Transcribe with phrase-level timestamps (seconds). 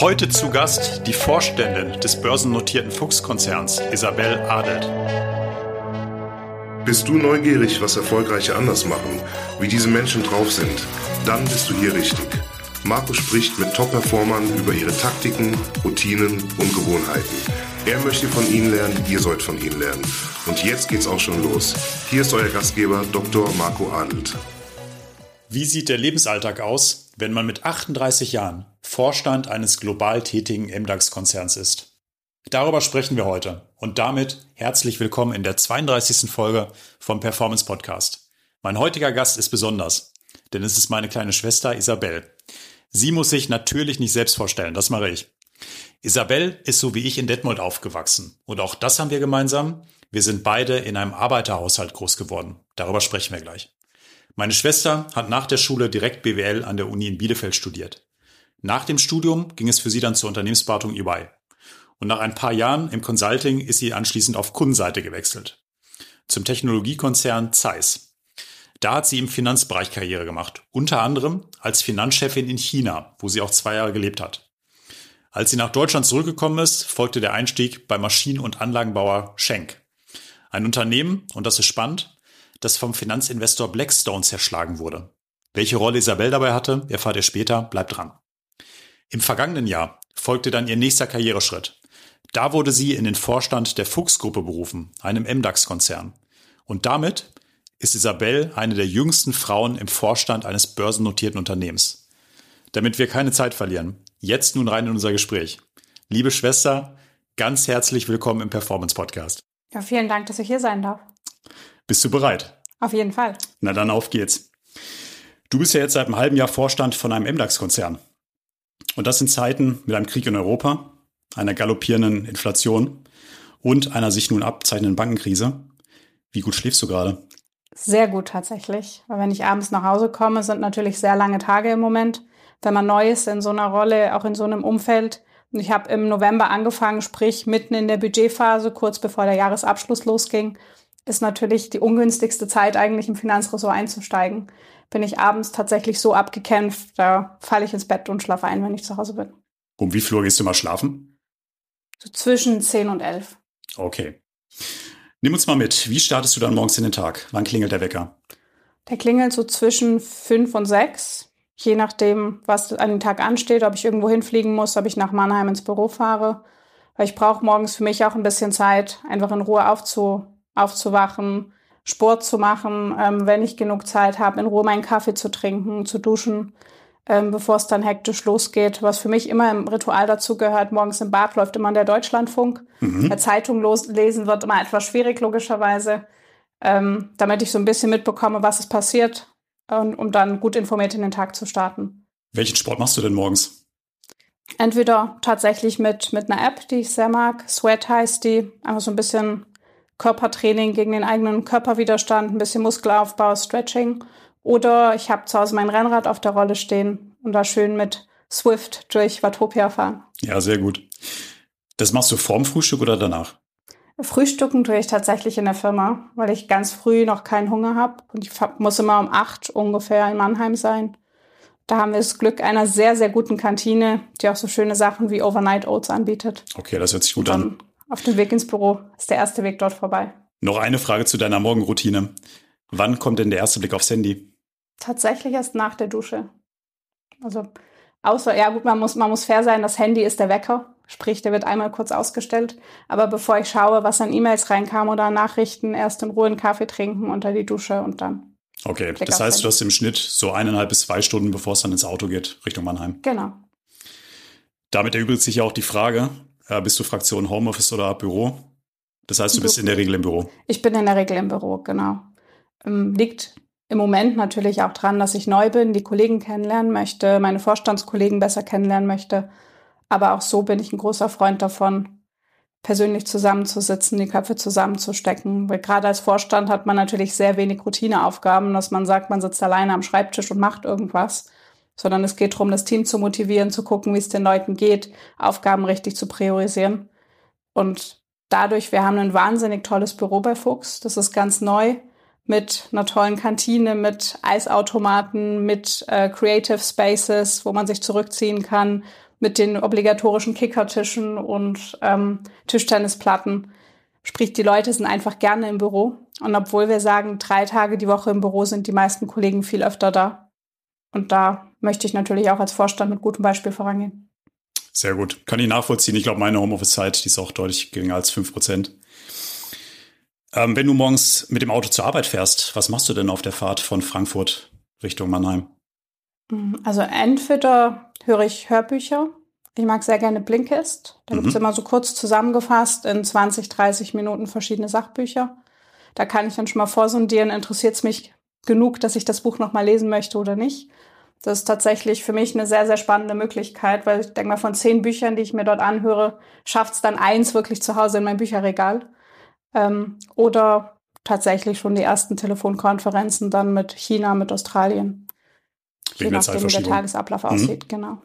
[0.00, 4.88] Heute zu Gast die Vorständin des börsennotierten Fuchs-Konzerns, Isabel Adelt.
[6.84, 9.20] Bist du neugierig, was Erfolgreiche anders machen,
[9.60, 10.82] wie diese Menschen drauf sind?
[11.26, 12.26] Dann bist du hier richtig.
[12.82, 15.54] Marco spricht mit Top-Performern über ihre Taktiken,
[15.84, 17.36] Routinen und Gewohnheiten.
[17.84, 20.02] Er möchte von ihnen lernen, ihr sollt von ihnen lernen.
[20.46, 21.74] Und jetzt geht's auch schon los.
[22.08, 23.52] Hier ist euer Gastgeber Dr.
[23.58, 24.34] Marco Adelt.
[25.52, 31.56] Wie sieht der Lebensalltag aus, wenn man mit 38 Jahren Vorstand eines global tätigen MDAX-Konzerns
[31.56, 31.96] ist?
[32.50, 36.30] Darüber sprechen wir heute und damit herzlich willkommen in der 32.
[36.30, 36.68] Folge
[37.00, 38.30] vom Performance Podcast.
[38.62, 40.14] Mein heutiger Gast ist besonders,
[40.52, 42.32] denn es ist meine kleine Schwester Isabel.
[42.90, 45.26] Sie muss sich natürlich nicht selbst vorstellen, das mache ich.
[46.00, 49.82] Isabel ist so wie ich in Detmold aufgewachsen und auch das haben wir gemeinsam.
[50.12, 52.60] Wir sind beide in einem Arbeiterhaushalt groß geworden.
[52.76, 53.68] Darüber sprechen wir gleich.
[54.36, 58.06] Meine Schwester hat nach der Schule direkt BWL an der Uni in Bielefeld studiert.
[58.62, 61.28] Nach dem Studium ging es für sie dann zur Unternehmensberatung EY.
[61.98, 65.62] Und nach ein paar Jahren im Consulting ist sie anschließend auf Kundenseite gewechselt.
[66.28, 68.16] Zum Technologiekonzern Zeiss.
[68.80, 70.62] Da hat sie im Finanzbereich Karriere gemacht.
[70.70, 74.50] Unter anderem als Finanzchefin in China, wo sie auch zwei Jahre gelebt hat.
[75.30, 79.80] Als sie nach Deutschland zurückgekommen ist, folgte der Einstieg bei Maschinen- und Anlagenbauer Schenk.
[80.50, 82.18] Ein Unternehmen, und das ist spannend,
[82.60, 85.12] das vom Finanzinvestor Blackstone zerschlagen wurde.
[85.54, 88.12] Welche Rolle Isabel dabei hatte, erfahrt ihr später, bleibt dran.
[89.08, 91.80] Im vergangenen Jahr folgte dann ihr nächster Karriereschritt.
[92.32, 96.14] Da wurde sie in den Vorstand der Fuchs-Gruppe berufen, einem MDAX-Konzern.
[96.64, 97.32] Und damit
[97.80, 102.08] ist Isabel eine der jüngsten Frauen im Vorstand eines börsennotierten Unternehmens.
[102.72, 105.58] Damit wir keine Zeit verlieren, jetzt nun rein in unser Gespräch.
[106.08, 106.96] Liebe Schwester,
[107.36, 109.40] ganz herzlich willkommen im Performance Podcast.
[109.72, 111.00] Ja, vielen Dank, dass ich hier sein darf.
[111.90, 112.56] Bist du bereit?
[112.78, 113.36] Auf jeden Fall.
[113.60, 114.52] Na dann auf geht's.
[115.50, 117.98] Du bist ja jetzt seit einem halben Jahr Vorstand von einem MDAX-Konzern.
[118.94, 120.92] Und das in Zeiten mit einem Krieg in Europa,
[121.34, 123.02] einer galoppierenden Inflation
[123.60, 125.64] und einer sich nun abzeichnenden Bankenkrise.
[126.30, 127.26] Wie gut schläfst du gerade?
[127.74, 129.02] Sehr gut tatsächlich.
[129.08, 132.22] Weil wenn ich abends nach Hause komme, sind natürlich sehr lange Tage im Moment.
[132.62, 135.24] Wenn man neu ist in so einer Rolle, auch in so einem Umfeld.
[135.50, 140.04] Und ich habe im November angefangen, sprich mitten in der Budgetphase, kurz bevor der Jahresabschluss
[140.04, 140.56] losging,
[141.10, 144.46] ist natürlich die ungünstigste Zeit eigentlich im Finanzressort einzusteigen.
[144.88, 148.74] Bin ich abends tatsächlich so abgekämpft, da falle ich ins Bett und schlafe ein, wenn
[148.74, 149.34] ich zu Hause bin.
[149.76, 151.18] Um wie viel Uhr gehst du mal schlafen?
[151.98, 153.36] So zwischen 10 und 11.
[153.76, 154.22] Okay.
[155.20, 155.90] Nimm uns mal mit.
[155.90, 157.26] Wie startest du dann morgens in den Tag?
[157.32, 158.16] Wann klingelt der Wecker?
[158.88, 161.28] Der klingelt so zwischen 5 und 6.
[161.56, 165.12] Je nachdem, was an dem Tag ansteht, ob ich irgendwo hinfliegen muss, ob ich nach
[165.12, 166.44] Mannheim ins Büro fahre.
[166.96, 170.26] Weil ich brauche morgens für mich auch ein bisschen Zeit, einfach in Ruhe aufzu,
[170.60, 171.52] aufzuwachen,
[171.84, 175.86] Sport zu machen, ähm, wenn ich genug Zeit habe, in Ruhe meinen Kaffee zu trinken,
[175.86, 176.54] zu duschen,
[177.06, 178.82] ähm, bevor es dann hektisch losgeht.
[178.82, 182.62] Was für mich immer im Ritual dazu gehört, morgens im Bad läuft immer der Deutschlandfunk.
[182.80, 183.08] Mhm.
[183.08, 186.06] Der Zeitung lesen wird immer etwas schwierig, logischerweise,
[186.60, 189.26] ähm, damit ich so ein bisschen mitbekomme, was ist passiert,
[189.70, 192.06] und, um dann gut informiert in den Tag zu starten.
[192.32, 193.66] Welchen Sport machst du denn morgens?
[194.58, 197.48] Entweder tatsächlich mit, mit einer App, die ich sehr mag.
[197.48, 198.50] Sweat heißt die.
[198.62, 199.46] Einfach so ein bisschen
[200.00, 204.02] Körpertraining gegen den eigenen Körperwiderstand, ein bisschen Muskelaufbau, Stretching.
[204.42, 208.08] Oder ich habe zu Hause mein Rennrad auf der Rolle stehen und da schön mit
[208.32, 210.02] Swift durch Watopia fahren.
[210.22, 210.82] Ja, sehr gut.
[211.76, 213.34] Das machst du vorm Frühstück oder danach?
[214.00, 218.02] Frühstücken tue ich tatsächlich in der Firma, weil ich ganz früh noch keinen Hunger habe
[218.14, 220.96] und ich muss immer um acht ungefähr in Mannheim sein.
[221.66, 225.10] Da haben wir das Glück einer sehr, sehr guten Kantine, die auch so schöne Sachen
[225.10, 226.46] wie Overnight Oats anbietet.
[226.56, 227.58] Okay, das hört sich gut an.
[227.90, 230.14] Auf dem Weg ins Büro ist der erste Weg dort vorbei.
[230.40, 232.14] Noch eine Frage zu deiner Morgenroutine.
[232.70, 234.32] Wann kommt denn der erste Blick aufs Handy?
[234.78, 236.30] Tatsächlich erst nach der Dusche.
[237.22, 237.42] Also,
[238.02, 240.74] außer, ja gut, man muss, man muss fair sein, das Handy ist der Wecker.
[240.86, 242.56] Sprich, der wird einmal kurz ausgestellt.
[242.88, 246.66] Aber bevor ich schaue, was an E-Mails reinkam oder Nachrichten, erst in Ruhe einen Kaffee
[246.66, 248.36] trinken unter die Dusche und dann.
[248.64, 249.42] Okay, Blick das heißt, Handy.
[249.42, 252.38] du hast im Schnitt so eineinhalb bis zwei Stunden, bevor es dann ins Auto geht,
[252.46, 253.00] Richtung Mannheim.
[253.02, 253.32] Genau.
[254.70, 256.10] Damit erübrigt sich ja auch die Frage,
[256.50, 258.38] äh, bist du Fraktion Homeoffice oder Büro?
[259.06, 260.30] Das heißt, du bist in der Regel im Büro.
[260.46, 262.00] Ich bin in der Regel im Büro, genau.
[262.64, 263.34] Ähm, liegt
[263.68, 268.20] im Moment natürlich auch dran, dass ich neu bin, die Kollegen kennenlernen möchte, meine Vorstandskollegen
[268.20, 269.30] besser kennenlernen möchte.
[269.88, 272.00] Aber auch so bin ich ein großer Freund davon,
[272.62, 275.48] persönlich zusammenzusitzen, die Köpfe zusammenzustecken.
[275.48, 279.42] Weil gerade als Vorstand hat man natürlich sehr wenig Routineaufgaben, dass man sagt, man sitzt
[279.42, 281.30] alleine am Schreibtisch und macht irgendwas
[281.80, 284.92] sondern es geht darum, das Team zu motivieren, zu gucken, wie es den Leuten geht,
[285.16, 286.90] Aufgaben richtig zu priorisieren.
[287.54, 291.76] Und dadurch, wir haben ein wahnsinnig tolles Büro bei Fuchs, das ist ganz neu,
[292.26, 298.84] mit einer tollen Kantine, mit Eisautomaten, mit äh, Creative Spaces, wo man sich zurückziehen kann,
[299.18, 303.52] mit den obligatorischen Kickertischen und ähm, Tischtennisplatten.
[304.02, 305.96] Sprich, die Leute sind einfach gerne im Büro.
[306.20, 309.64] Und obwohl wir sagen, drei Tage die Woche im Büro sind die meisten Kollegen viel
[309.64, 310.30] öfter da.
[310.92, 314.10] Und da möchte ich natürlich auch als Vorstand mit gutem Beispiel vorangehen.
[314.72, 315.26] Sehr gut.
[315.26, 315.96] Kann ich nachvollziehen.
[315.96, 318.76] Ich glaube, meine Homeoffice-Zeit, die ist auch deutlich geringer als fünf Prozent.
[320.32, 323.22] Ähm, wenn du morgens mit dem Auto zur Arbeit fährst, was machst du denn auf
[323.22, 324.52] der Fahrt von Frankfurt
[324.82, 325.48] Richtung Mannheim?
[326.64, 329.10] Also entweder höre ich Hörbücher.
[329.56, 331.00] Ich mag sehr gerne Blinkist.
[331.06, 331.18] Da mhm.
[331.18, 335.36] gibt es immer so kurz zusammengefasst in 20, 30 Minuten verschiedene Sachbücher.
[335.96, 338.14] Da kann ich dann schon mal vorsondieren, interessiert es mich
[338.46, 340.70] genug, dass ich das Buch nochmal lesen möchte oder nicht.
[341.22, 344.54] Das ist tatsächlich für mich eine sehr, sehr spannende Möglichkeit, weil ich denke mal, von
[344.54, 348.04] zehn Büchern, die ich mir dort anhöre, schafft es dann eins wirklich zu Hause in
[348.04, 348.88] mein Bücherregal.
[349.54, 355.08] Ähm, oder tatsächlich schon die ersten Telefonkonferenzen dann mit China, mit Australien.
[355.98, 357.28] Wegen je nachdem, wie der Tagesablauf mhm.
[357.28, 358.02] aussieht, genau.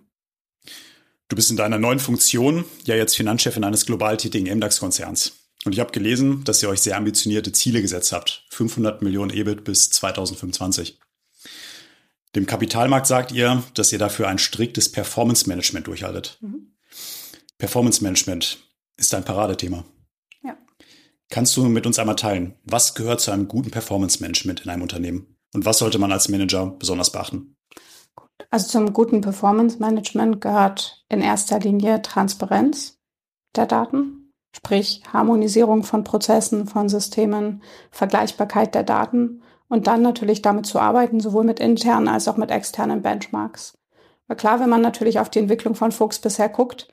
[1.29, 5.33] Du bist in deiner neuen Funktion ja jetzt Finanzchefin eines global tätigen MDAX-Konzerns.
[5.65, 8.45] Und ich habe gelesen, dass ihr euch sehr ambitionierte Ziele gesetzt habt.
[8.51, 10.99] 500 Millionen EBIT bis 2025.
[12.35, 16.37] Dem Kapitalmarkt sagt ihr, dass ihr dafür ein striktes Performance-Management durchhaltet.
[16.41, 16.73] Mhm.
[17.57, 18.57] Performance-Management
[18.97, 19.85] ist ein Paradethema.
[20.43, 20.57] Ja.
[21.29, 25.37] Kannst du mit uns einmal teilen, was gehört zu einem guten Performance-Management in einem Unternehmen?
[25.53, 27.55] Und was sollte man als Manager besonders beachten?
[28.49, 32.97] Also zum guten Performance-Management gehört in erster Linie Transparenz
[33.55, 40.65] der Daten, sprich Harmonisierung von Prozessen, von Systemen, Vergleichbarkeit der Daten und dann natürlich damit
[40.65, 43.77] zu arbeiten, sowohl mit internen als auch mit externen Benchmarks.
[44.27, 46.87] Weil klar, wenn man natürlich auf die Entwicklung von Fuchs bisher guckt,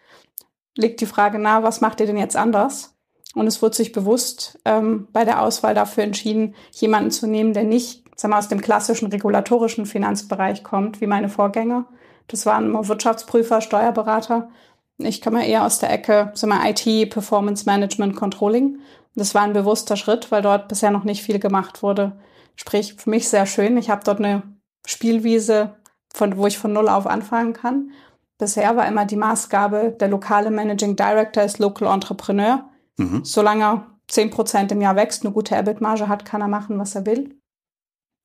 [0.76, 2.94] liegt die Frage nahe, was macht ihr denn jetzt anders?
[3.34, 7.64] Und es wird sich bewusst ähm, bei der Auswahl dafür entschieden, jemanden zu nehmen, der
[7.64, 11.86] nicht sagen wir, aus dem klassischen regulatorischen Finanzbereich kommt, wie meine Vorgänger.
[12.28, 14.50] Das waren immer Wirtschaftsprüfer, Steuerberater.
[14.98, 18.78] Ich komme eher aus der Ecke, sagen wir, IT, Performance Management, Controlling.
[19.14, 22.12] Das war ein bewusster Schritt, weil dort bisher noch nicht viel gemacht wurde.
[22.56, 23.76] Sprich, für mich sehr schön.
[23.76, 24.42] Ich habe dort eine
[24.86, 25.76] Spielwiese,
[26.14, 27.90] von, wo ich von Null auf anfangen kann.
[28.38, 32.68] Bisher war immer die Maßgabe, der lokale Managing Director ist Local Entrepreneur.
[32.96, 33.24] Mhm.
[33.24, 37.06] Solange er 10% im Jahr wächst, eine gute EBIT-Marge hat, kann er machen, was er
[37.06, 37.38] will.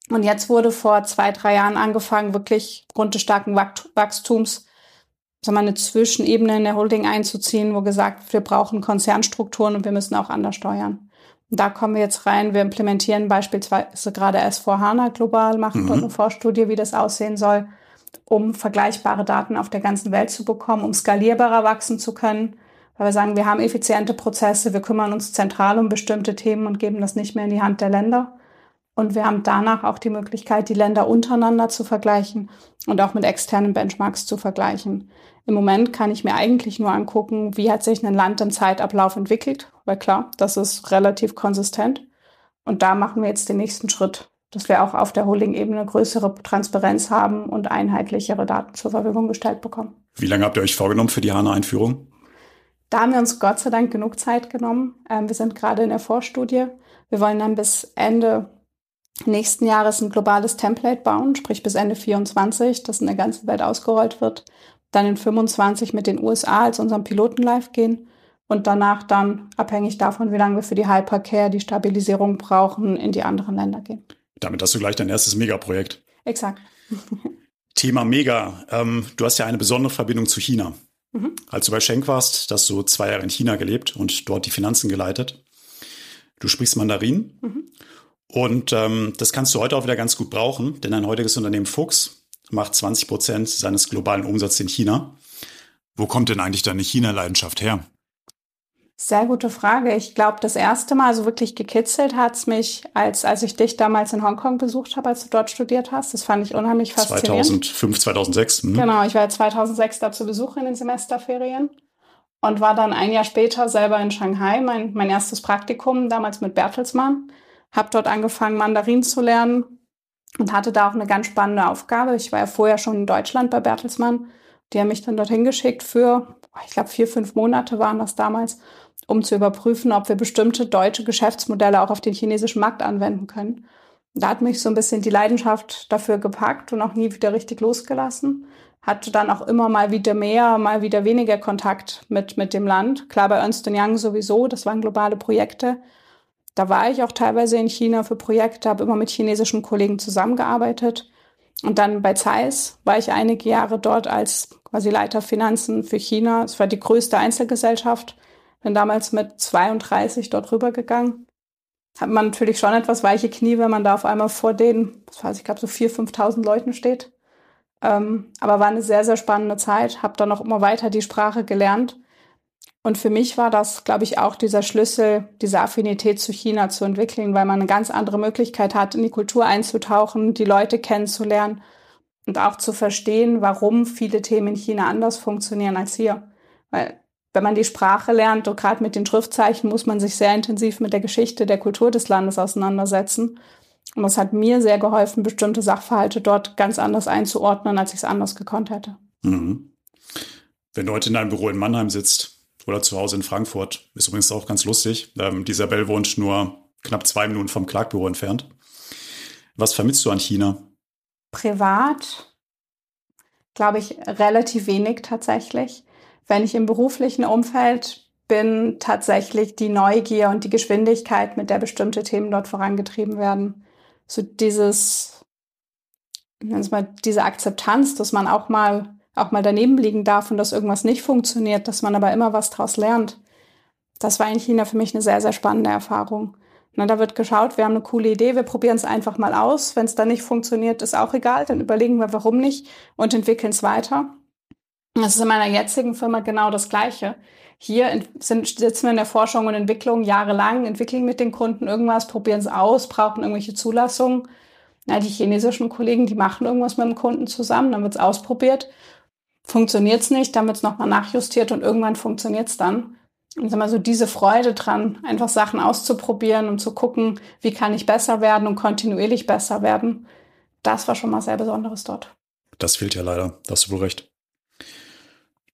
[0.09, 4.65] Und jetzt wurde vor zwei, drei Jahren angefangen, wirklich aufgrund des starken Wachstums
[5.41, 9.91] sagen wir, eine Zwischenebene in der Holding einzuziehen, wo gesagt, wir brauchen Konzernstrukturen und wir
[9.91, 11.06] müssen auch anders steuern.
[11.49, 12.53] Da kommen wir jetzt rein.
[12.53, 15.87] Wir implementieren beispielsweise gerade S4 HANA global, machen mhm.
[15.87, 17.67] dort eine Vorstudie, wie das aussehen soll,
[18.25, 22.57] um vergleichbare Daten auf der ganzen Welt zu bekommen, um skalierbarer wachsen zu können.
[22.97, 26.79] Weil wir sagen, wir haben effiziente Prozesse, wir kümmern uns zentral um bestimmte Themen und
[26.79, 28.36] geben das nicht mehr in die Hand der Länder.
[28.97, 32.49] Und wir haben danach auch die Möglichkeit, die Länder untereinander zu vergleichen
[32.87, 35.11] und auch mit externen Benchmarks zu vergleichen.
[35.45, 39.15] Im Moment kann ich mir eigentlich nur angucken, wie hat sich ein Land im Zeitablauf
[39.15, 42.07] entwickelt, weil klar, das ist relativ konsistent.
[42.65, 46.33] Und da machen wir jetzt den nächsten Schritt, dass wir auch auf der Holding-Ebene größere
[46.41, 49.93] Transparenz haben und einheitlichere Daten zur Verfügung gestellt bekommen.
[50.15, 52.07] Wie lange habt ihr euch vorgenommen für die HANA-Einführung?
[52.89, 54.95] Da haben wir uns Gott sei Dank genug Zeit genommen.
[55.07, 56.65] Ähm, wir sind gerade in der Vorstudie.
[57.09, 58.56] Wir wollen dann bis Ende
[59.25, 63.61] nächsten Jahres ein globales Template bauen, sprich bis Ende 24, das in der ganzen Welt
[63.61, 64.45] ausgerollt wird
[64.91, 68.07] dann in 25 mit den USA als unserem Piloten live gehen
[68.47, 73.11] und danach dann, abhängig davon, wie lange wir für die Hypercare die Stabilisierung brauchen, in
[73.11, 74.05] die anderen Länder gehen.
[74.39, 76.03] Damit hast du gleich dein erstes Megaprojekt.
[76.23, 76.61] Exakt.
[77.75, 78.65] Thema Mega.
[78.69, 80.73] Ähm, du hast ja eine besondere Verbindung zu China.
[81.11, 81.35] Mhm.
[81.49, 84.51] Als du bei Schenk warst, hast du zwei Jahre in China gelebt und dort die
[84.51, 85.43] Finanzen geleitet.
[86.39, 87.37] Du sprichst Mandarin.
[87.41, 87.71] Mhm.
[88.31, 91.65] Und ähm, das kannst du heute auch wieder ganz gut brauchen, denn ein heutiges Unternehmen
[91.65, 95.15] Fuchs macht 20 Prozent seines globalen Umsatzes in China.
[95.95, 97.79] Wo kommt denn eigentlich deine China-Leidenschaft her?
[98.99, 99.95] Sehr gute Frage.
[99.95, 103.77] Ich glaube, das erste Mal so wirklich gekitzelt hat es mich, als, als ich dich
[103.77, 106.15] damals in Hongkong besucht habe, als du dort studiert hast.
[106.15, 107.45] Das fand ich unheimlich faszinierend.
[107.65, 108.63] 2005, 2006.
[108.63, 108.73] Hm.
[108.73, 111.69] Genau, ich war 2006 da zu Besuch in den Semesterferien
[112.41, 116.55] und war dann ein Jahr später selber in Shanghai, mein, mein erstes Praktikum, damals mit
[116.55, 117.31] Bertelsmann.
[117.71, 119.77] Habe dort angefangen, Mandarin zu lernen,
[120.39, 122.15] und hatte da auch eine ganz spannende Aufgabe.
[122.15, 124.27] Ich war ja vorher schon in Deutschland bei Bertelsmann.
[124.73, 128.59] Die haben mich dann dorthin geschickt für, ich glaube, vier, fünf Monate waren das damals,
[129.07, 133.65] um zu überprüfen, ob wir bestimmte deutsche Geschäftsmodelle auch auf den chinesischen Markt anwenden können.
[134.13, 137.61] Da hat mich so ein bisschen die Leidenschaft dafür gepackt und auch nie wieder richtig
[137.61, 138.47] losgelassen.
[138.81, 143.09] Hatte dann auch immer mal wieder mehr, mal wieder weniger Kontakt mit, mit dem Land.
[143.09, 145.77] Klar, bei Ernst Young sowieso, das waren globale Projekte.
[146.57, 151.07] Da war ich auch teilweise in China für Projekte, habe immer mit chinesischen Kollegen zusammengearbeitet.
[151.61, 156.43] Und dann bei Zeiss war ich einige Jahre dort als quasi Leiter Finanzen für China.
[156.43, 158.17] Es war die größte Einzelgesellschaft.
[158.63, 161.27] Bin damals mit 32 dort rübergegangen.
[161.99, 165.23] Hat man natürlich schon etwas weiche Knie, wenn man da auf einmal vor den, was
[165.23, 167.11] weiß ich, glaube so 4.000, 5.000 Leuten steht.
[167.83, 170.01] Ähm, aber war eine sehr, sehr spannende Zeit.
[170.01, 171.99] Habe dann auch immer weiter die Sprache gelernt.
[172.87, 176.85] Und für mich war das, glaube ich, auch dieser Schlüssel, diese Affinität zu China zu
[176.85, 181.61] entwickeln, weil man eine ganz andere Möglichkeit hat, in die Kultur einzutauchen, die Leute kennenzulernen
[182.27, 186.31] und auch zu verstehen, warum viele Themen in China anders funktionieren als hier.
[186.71, 186.97] Weil
[187.33, 190.79] wenn man die Sprache lernt, und gerade mit den Schriftzeichen, muss man sich sehr intensiv
[190.79, 193.37] mit der Geschichte der Kultur des Landes auseinandersetzen.
[193.97, 198.05] Und das hat mir sehr geholfen, bestimmte Sachverhalte dort ganz anders einzuordnen, als ich es
[198.05, 198.95] anders gekonnt hätte.
[199.23, 199.73] Mhm.
[200.73, 202.36] Wenn du heute in deinem Büro in Mannheim sitzt
[202.67, 205.13] oder zu Hause in Frankfurt, ist übrigens auch ganz lustig.
[205.19, 208.47] Ähm, die Isabel wohnt nur knapp zwei Minuten vom Klagbüro entfernt.
[209.55, 210.57] Was vermisst du an China?
[211.31, 212.33] Privat,
[213.53, 215.83] glaube ich, relativ wenig tatsächlich.
[216.27, 222.03] Wenn ich im beruflichen Umfeld bin, tatsächlich die Neugier und die Geschwindigkeit, mit der bestimmte
[222.03, 223.63] Themen dort vorangetrieben werden
[224.07, 225.25] so dieses,
[226.41, 230.83] mal, diese Akzeptanz, dass man auch mal, auch mal daneben liegen darf und dass irgendwas
[230.83, 233.19] nicht funktioniert, dass man aber immer was draus lernt.
[233.99, 236.37] Das war in China für mich eine sehr, sehr spannende Erfahrung.
[236.73, 239.75] Na, da wird geschaut, wir haben eine coole Idee, wir probieren es einfach mal aus.
[239.75, 243.49] Wenn es dann nicht funktioniert, ist auch egal, dann überlegen wir, warum nicht und entwickeln
[243.49, 244.13] es weiter.
[244.93, 247.15] Das ist in meiner jetzigen Firma genau das Gleiche.
[247.57, 252.07] Hier sind, sitzen wir in der Forschung und Entwicklung jahrelang, entwickeln mit den Kunden irgendwas,
[252.07, 254.27] probieren es aus, brauchen irgendwelche Zulassungen.
[254.85, 258.69] Na, die chinesischen Kollegen, die machen irgendwas mit dem Kunden zusammen, dann wird es ausprobiert.
[259.47, 262.97] Funktioniert es nicht, wird es nochmal nachjustiert und irgendwann funktioniert es dann.
[263.37, 267.73] Und sag mal so diese Freude dran, einfach Sachen auszuprobieren und zu gucken, wie kann
[267.73, 270.07] ich besser werden und kontinuierlich besser werden,
[270.63, 272.13] das war schon mal sehr Besonderes dort.
[272.57, 274.09] Das fehlt ja leider, da hast du wohl recht.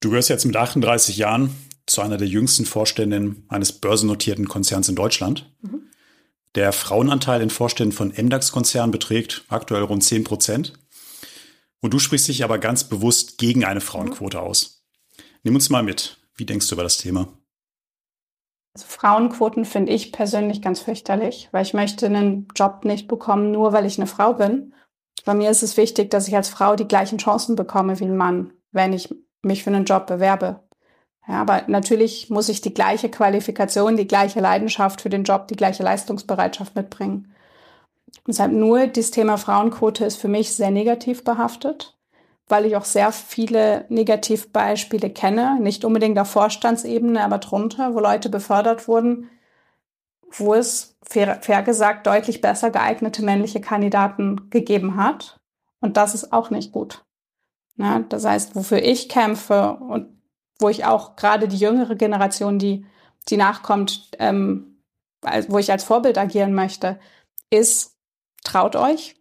[0.00, 1.54] Du gehörst jetzt mit 38 Jahren
[1.86, 5.52] zu einer der jüngsten Vorständinnen eines börsennotierten Konzerns in Deutschland.
[5.60, 5.82] Mhm.
[6.54, 10.72] Der Frauenanteil in Vorständen von MDAX-Konzernen beträgt aktuell rund 10 Prozent.
[11.84, 14.42] Und du sprichst dich aber ganz bewusst gegen eine Frauenquote mhm.
[14.42, 14.86] aus.
[15.42, 16.16] Nimm uns mal mit.
[16.34, 17.28] Wie denkst du über das Thema?
[18.74, 23.74] Also Frauenquoten finde ich persönlich ganz fürchterlich, weil ich möchte einen Job nicht bekommen, nur
[23.74, 24.72] weil ich eine Frau bin.
[25.26, 28.16] Bei mir ist es wichtig, dass ich als Frau die gleichen Chancen bekomme wie ein
[28.16, 30.60] Mann, wenn ich mich für einen Job bewerbe.
[31.28, 35.56] Ja, aber natürlich muss ich die gleiche Qualifikation, die gleiche Leidenschaft für den Job, die
[35.56, 37.33] gleiche Leistungsbereitschaft mitbringen.
[38.26, 41.96] Deshalb nur das Thema Frauenquote ist für mich sehr negativ behaftet,
[42.48, 48.28] weil ich auch sehr viele Negativbeispiele kenne, nicht unbedingt auf Vorstandsebene, aber drunter, wo Leute
[48.28, 49.30] befördert wurden,
[50.30, 55.38] wo es fair, fair gesagt deutlich besser geeignete männliche Kandidaten gegeben hat.
[55.80, 57.04] Und das ist auch nicht gut.
[57.76, 60.14] Ja, das heißt, wofür ich kämpfe und
[60.58, 62.86] wo ich auch gerade die jüngere Generation, die,
[63.28, 64.78] die nachkommt, ähm,
[65.48, 66.98] wo ich als Vorbild agieren möchte,
[67.50, 67.93] ist,
[68.44, 69.16] traut euch,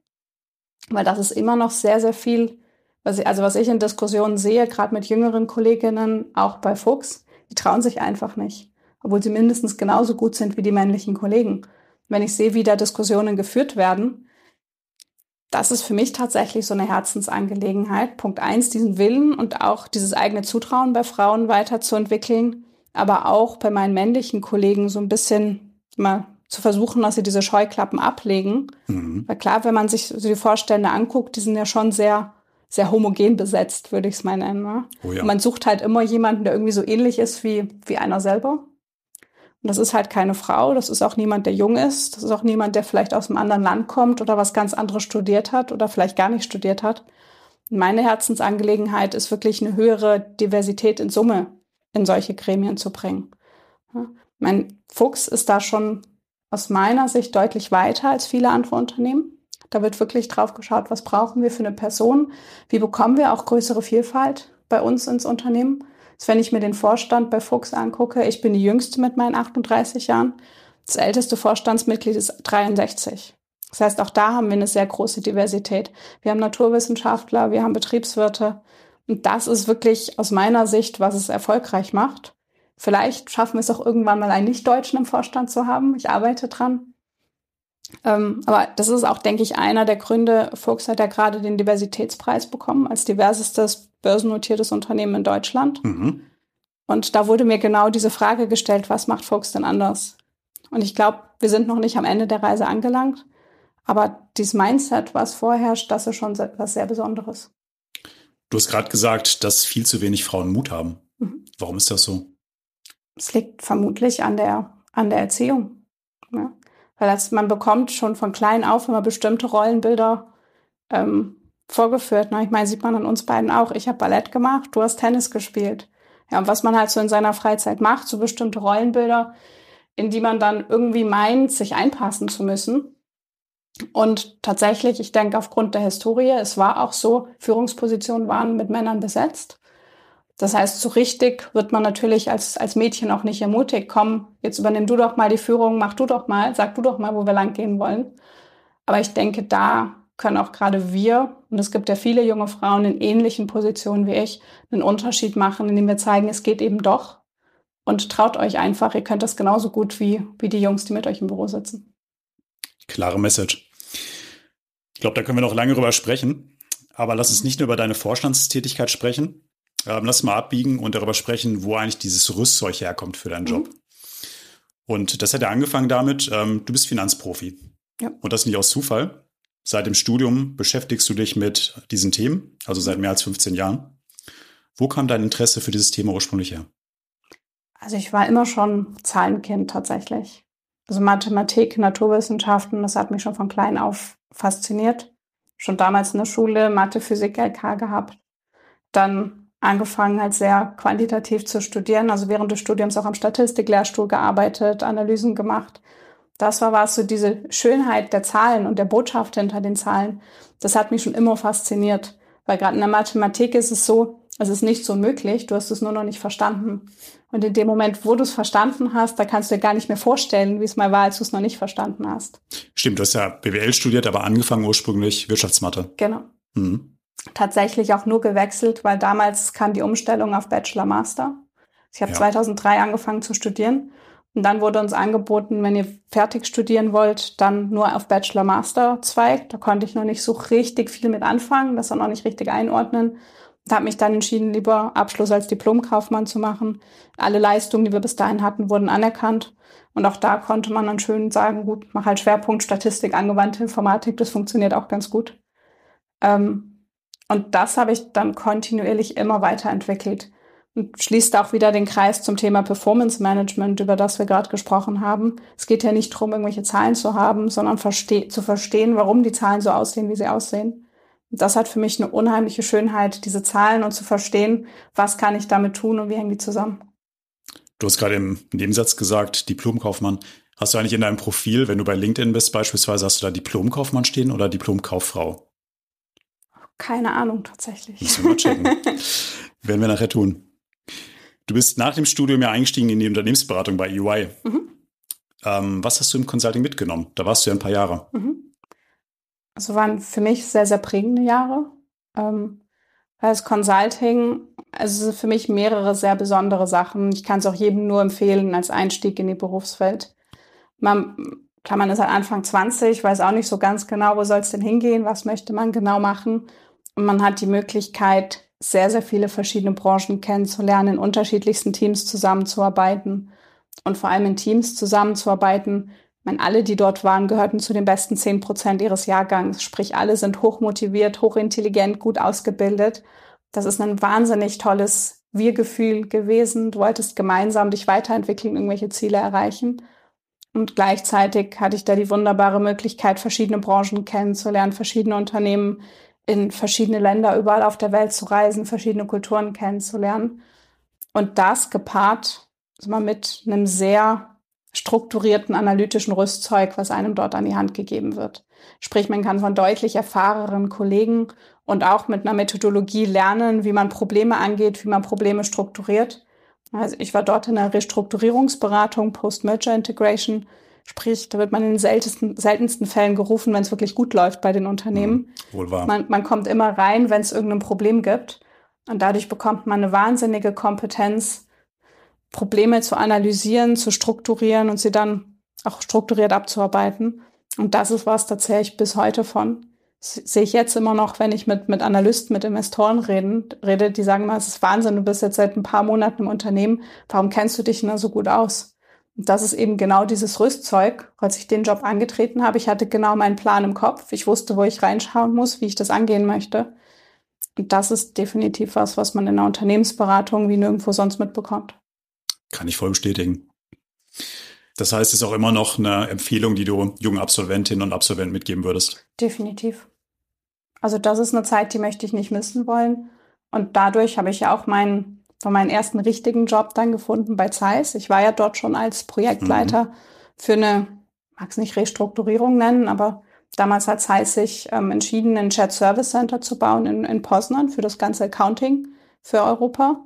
[0.90, 2.60] weil das ist immer noch sehr, sehr viel,
[3.04, 7.26] was ich, also was ich in Diskussionen sehe, gerade mit jüngeren Kolleginnen, auch bei Fuchs,
[7.50, 11.66] die trauen sich einfach nicht, obwohl sie mindestens genauso gut sind wie die männlichen Kollegen.
[12.08, 14.30] Wenn ich sehe, wie da Diskussionen geführt werden,
[15.50, 18.18] das ist für mich tatsächlich so eine Herzensangelegenheit.
[18.18, 23.70] Punkt eins, diesen Willen und auch dieses eigene Zutrauen bei Frauen weiterzuentwickeln, aber auch bei
[23.70, 28.68] meinen männlichen Kollegen so ein bisschen mal zu versuchen, dass sie diese Scheuklappen ablegen.
[28.88, 29.26] Mhm.
[29.28, 32.34] Weil klar, wenn man sich so die Vorstände anguckt, die sind ja schon sehr,
[32.70, 34.62] sehr homogen besetzt, würde ich es mal nennen.
[34.62, 34.84] Ne?
[35.04, 35.24] Oh ja.
[35.24, 38.66] man sucht halt immer jemanden, der irgendwie so ähnlich ist wie, wie einer selber.
[39.62, 42.32] Und das ist halt keine Frau, das ist auch niemand, der jung ist, das ist
[42.32, 45.72] auch niemand, der vielleicht aus einem anderen Land kommt oder was ganz anderes studiert hat
[45.72, 47.06] oder vielleicht gar nicht studiert hat.
[47.70, 51.48] Meine Herzensangelegenheit ist wirklich eine höhere Diversität in Summe
[51.94, 53.32] in solche Gremien zu bringen.
[53.94, 54.08] Ja,
[54.38, 56.02] mein Fuchs ist da schon
[56.54, 59.40] aus meiner Sicht deutlich weiter als viele andere Unternehmen.
[59.72, 62.32] Da wird wirklich drauf geschaut, was brauchen wir für eine Person,
[62.70, 65.84] wie bekommen wir auch größere Vielfalt bei uns ins Unternehmen.
[66.20, 69.34] Also wenn ich mir den Vorstand bei Fuchs angucke, ich bin die jüngste mit meinen
[69.34, 70.34] 38 Jahren.
[70.86, 73.34] Das älteste Vorstandsmitglied ist 63.
[73.72, 75.92] Das heißt, auch da haben wir eine sehr große Diversität.
[76.22, 78.62] Wir haben Naturwissenschaftler, wir haben Betriebswirte.
[79.08, 82.36] Und das ist wirklich aus meiner Sicht, was es erfolgreich macht.
[82.84, 85.96] Vielleicht schaffen wir es auch irgendwann mal einen Nicht-Deutschen im Vorstand zu haben.
[85.96, 86.94] Ich arbeite dran.
[88.04, 90.50] Ähm, aber das ist auch, denke ich, einer der Gründe.
[90.54, 95.82] Fuchs hat ja gerade den Diversitätspreis bekommen als diversestes börsennotiertes Unternehmen in Deutschland.
[95.86, 96.24] Mhm.
[96.86, 100.18] Und da wurde mir genau diese Frage gestellt, was macht Fuchs denn anders?
[100.70, 103.26] Und ich glaube, wir sind noch nicht am Ende der Reise angelangt.
[103.86, 107.50] Aber dieses Mindset, was vorherrscht, das ist schon etwas sehr Besonderes.
[108.50, 110.98] Du hast gerade gesagt, dass viel zu wenig Frauen Mut haben.
[111.20, 111.46] Mhm.
[111.60, 112.33] Warum ist das so?
[113.16, 115.86] Es liegt vermutlich an der, an der Erziehung.
[116.32, 116.52] Ja?
[116.98, 120.34] Weil das, man bekommt schon von klein auf immer bestimmte Rollenbilder
[120.90, 121.36] ähm,
[121.70, 122.32] vorgeführt.
[122.32, 122.44] Ne?
[122.44, 123.72] Ich meine, sieht man an uns beiden auch.
[123.72, 125.90] Ich habe Ballett gemacht, du hast Tennis gespielt.
[126.32, 129.34] Ja, und was man halt so in seiner Freizeit macht, so bestimmte Rollenbilder,
[129.96, 132.96] in die man dann irgendwie meint, sich einpassen zu müssen.
[133.92, 139.00] Und tatsächlich, ich denke, aufgrund der Historie, es war auch so, Führungspositionen waren mit Männern
[139.00, 139.60] besetzt.
[140.38, 144.60] Das heißt, so richtig wird man natürlich als, als Mädchen auch nicht ermutigt, komm, jetzt
[144.60, 147.26] übernimm du doch mal die Führung, mach du doch mal, sag du doch mal, wo
[147.26, 148.14] wir lang gehen wollen.
[148.86, 152.86] Aber ich denke, da können auch gerade wir, und es gibt ja viele junge Frauen
[152.86, 157.20] in ähnlichen Positionen wie ich, einen Unterschied machen, indem wir zeigen, es geht eben doch.
[157.86, 161.06] Und traut euch einfach, ihr könnt das genauso gut wie, wie die Jungs, die mit
[161.06, 161.94] euch im Büro sitzen.
[162.88, 163.70] Klare Message.
[164.94, 166.58] Ich glaube, da können wir noch lange drüber sprechen.
[166.94, 169.50] Aber lass uns nicht nur über deine Vorstandstätigkeit sprechen.
[169.86, 173.68] Ähm, lass mal abbiegen und darüber sprechen, wo eigentlich dieses Rüstzeug herkommt für deinen Job.
[173.68, 173.74] Mhm.
[174.86, 177.58] Und das hat ja angefangen damit, ähm, du bist Finanzprofi.
[178.02, 178.12] Ja.
[178.22, 179.26] Und das nicht aus Zufall.
[179.64, 183.98] Seit dem Studium beschäftigst du dich mit diesen Themen, also seit mehr als 15 Jahren.
[184.76, 186.66] Wo kam dein Interesse für dieses Thema ursprünglich her?
[187.80, 190.46] Also ich war immer schon Zahlenkind tatsächlich.
[190.88, 195.14] Also Mathematik, Naturwissenschaften, das hat mich schon von klein auf fasziniert.
[195.56, 198.18] Schon damals in der Schule Mathe, Physik, LK gehabt.
[198.92, 204.84] Dann angefangen halt sehr quantitativ zu studieren, also während des Studiums auch am Statistiklehrstuhl gearbeitet,
[204.84, 205.82] Analysen gemacht
[206.38, 210.22] das war was, so diese Schönheit der Zahlen und der Botschaft hinter den Zahlen.
[210.60, 212.18] Das hat mich schon immer fasziniert.
[212.46, 215.72] Weil gerade in der Mathematik ist es so, es ist nicht so möglich, du hast
[215.72, 216.92] es nur noch nicht verstanden.
[217.32, 219.88] Und in dem Moment, wo du es verstanden hast, da kannst du dir gar nicht
[219.88, 222.42] mehr vorstellen, wie es mal war, als du es noch nicht verstanden hast.
[222.76, 225.92] Stimmt, du hast ja BWL studiert, aber angefangen ursprünglich Wirtschaftsmathe.
[225.98, 226.24] Genau.
[226.56, 226.93] Mhm.
[227.34, 231.36] Tatsächlich auch nur gewechselt, weil damals kam die Umstellung auf Bachelor Master.
[231.94, 232.18] Ich habe ja.
[232.18, 233.92] 2003 angefangen zu studieren
[234.36, 239.50] und dann wurde uns angeboten, wenn ihr fertig studieren wollt, dann nur auf Bachelor-Master-Zweig.
[239.50, 242.50] Da konnte ich noch nicht so richtig viel mit anfangen, das auch noch nicht richtig
[242.50, 243.18] einordnen.
[243.66, 246.82] Und habe mich dann entschieden, lieber Abschluss als Diplomkaufmann zu machen.
[247.16, 249.56] Alle Leistungen, die wir bis dahin hatten, wurden anerkannt.
[249.94, 254.18] Und auch da konnte man dann schön sagen, gut, mach halt Schwerpunkt Statistik, angewandte Informatik,
[254.18, 255.40] das funktioniert auch ganz gut.
[256.22, 256.73] Ähm,
[257.34, 260.32] und das habe ich dann kontinuierlich immer weiterentwickelt
[260.76, 265.02] und schließt auch wieder den Kreis zum Thema Performance Management, über das wir gerade gesprochen
[265.02, 265.38] haben.
[265.58, 269.32] Es geht ja nicht darum, irgendwelche Zahlen zu haben, sondern verste zu verstehen, warum die
[269.32, 270.88] Zahlen so aussehen, wie sie aussehen.
[271.32, 275.36] Und das hat für mich eine unheimliche Schönheit, diese Zahlen und zu verstehen, was kann
[275.36, 276.84] ich damit tun und wie hängen die zusammen.
[277.80, 280.20] Du hast gerade im Nebensatz gesagt, Diplomkaufmann.
[280.58, 283.32] Hast du eigentlich in deinem Profil, wenn du bei LinkedIn bist beispielsweise, hast du da
[283.32, 285.53] Diplomkaufmann stehen oder Diplomkauffrau?
[286.86, 288.02] Keine Ahnung tatsächlich.
[288.02, 288.66] Müssen wir mal checken.
[289.62, 290.50] Werden wir nachher tun.
[291.46, 294.28] Du bist nach dem Studium ja eingestiegen in die Unternehmensberatung bei EY.
[294.44, 294.70] Mhm.
[295.46, 297.08] Ähm, was hast du im Consulting mitgenommen?
[297.16, 298.08] Da warst du ja ein paar Jahre.
[298.12, 298.52] Mhm.
[299.56, 301.72] Also waren für mich sehr, sehr prägende Jahre.
[302.18, 302.64] Ähm,
[303.22, 304.42] weil das Consulting,
[304.74, 307.14] also für mich mehrere sehr besondere Sachen.
[307.14, 310.14] Ich kann es auch jedem nur empfehlen als Einstieg in die Berufswelt.
[310.80, 311.16] Man,
[311.64, 314.50] klar, man ist halt Anfang 20, weiß auch nicht so ganz genau, wo soll es
[314.50, 316.48] denn hingehen, was möchte man genau machen.
[316.96, 323.32] Man hat die Möglichkeit, sehr, sehr viele verschiedene Branchen kennenzulernen, in unterschiedlichsten Teams zusammenzuarbeiten
[323.84, 325.92] und vor allem in Teams zusammenzuarbeiten.
[326.20, 329.62] Ich meine, alle, die dort waren, gehörten zu den besten zehn Prozent ihres Jahrgangs.
[329.62, 333.04] Sprich, alle sind hochmotiviert, hochintelligent, gut ausgebildet.
[333.52, 336.72] Das ist ein wahnsinnig tolles Wir-Gefühl gewesen.
[336.72, 339.82] Du wolltest gemeinsam dich weiterentwickeln, irgendwelche Ziele erreichen.
[340.54, 345.82] Und gleichzeitig hatte ich da die wunderbare Möglichkeit, verschiedene Branchen kennenzulernen, verschiedene Unternehmen
[346.26, 350.42] in verschiedene Länder überall auf der Welt zu reisen, verschiedene Kulturen kennenzulernen.
[351.14, 352.48] Und das gepaart
[352.80, 354.30] also mit einem sehr
[354.74, 358.46] strukturierten analytischen Rüstzeug, was einem dort an die Hand gegeben wird.
[358.80, 361.28] Sprich, man kann von deutlich erfahreneren Kollegen
[361.66, 366.26] und auch mit einer Methodologie lernen, wie man Probleme angeht, wie man Probleme strukturiert.
[366.72, 370.48] Also ich war dort in der Restrukturierungsberatung, Post-Merger Integration
[370.86, 374.42] Sprich, da wird man in den seltensten, seltensten Fällen gerufen, wenn es wirklich gut läuft
[374.42, 375.34] bei den Unternehmen.
[375.52, 375.88] Mhm, wohl wahr.
[375.88, 378.42] Man, man kommt immer rein, wenn es irgendein Problem gibt.
[378.90, 381.48] Und dadurch bekommt man eine wahnsinnige Kompetenz,
[382.32, 387.22] Probleme zu analysieren, zu strukturieren und sie dann auch strukturiert abzuarbeiten.
[387.58, 389.68] Und das ist was, da zähle ich bis heute von.
[390.00, 393.90] Das sehe ich jetzt immer noch, wenn ich mit, mit Analysten, mit Investoren reden, rede,
[393.90, 396.84] die sagen mal, es ist Wahnsinn, du bist jetzt seit ein paar Monaten im Unternehmen,
[397.08, 398.73] warum kennst du dich denn da so gut aus?
[399.16, 402.58] Das ist eben genau dieses Rüstzeug, als ich den Job angetreten habe.
[402.58, 404.12] Ich hatte genau meinen Plan im Kopf.
[404.12, 406.74] Ich wusste, wo ich reinschauen muss, wie ich das angehen möchte.
[407.58, 411.78] Und das ist definitiv was, was man in der Unternehmensberatung wie nirgendwo sonst mitbekommt.
[412.52, 413.50] Kann ich voll bestätigen.
[414.78, 418.32] Das heißt, es ist auch immer noch eine Empfehlung, die du jungen Absolventinnen und Absolventen
[418.32, 419.06] mitgeben würdest.
[419.22, 419.88] Definitiv.
[420.82, 423.12] Also das ist eine Zeit, die möchte ich nicht missen wollen.
[423.52, 427.96] Und dadurch habe ich ja auch meinen meinen ersten richtigen Job dann gefunden bei Zeiss.
[427.96, 429.90] Ich war ja dort schon als Projektleiter mhm.
[430.38, 430.88] für eine,
[431.38, 433.24] mag es nicht Restrukturierung nennen, aber
[433.56, 437.70] damals hat Zeiss sich ähm, entschieden, ein Chat Service Center zu bauen in, in Poznan
[437.70, 438.88] für das ganze Accounting
[439.22, 440.06] für Europa.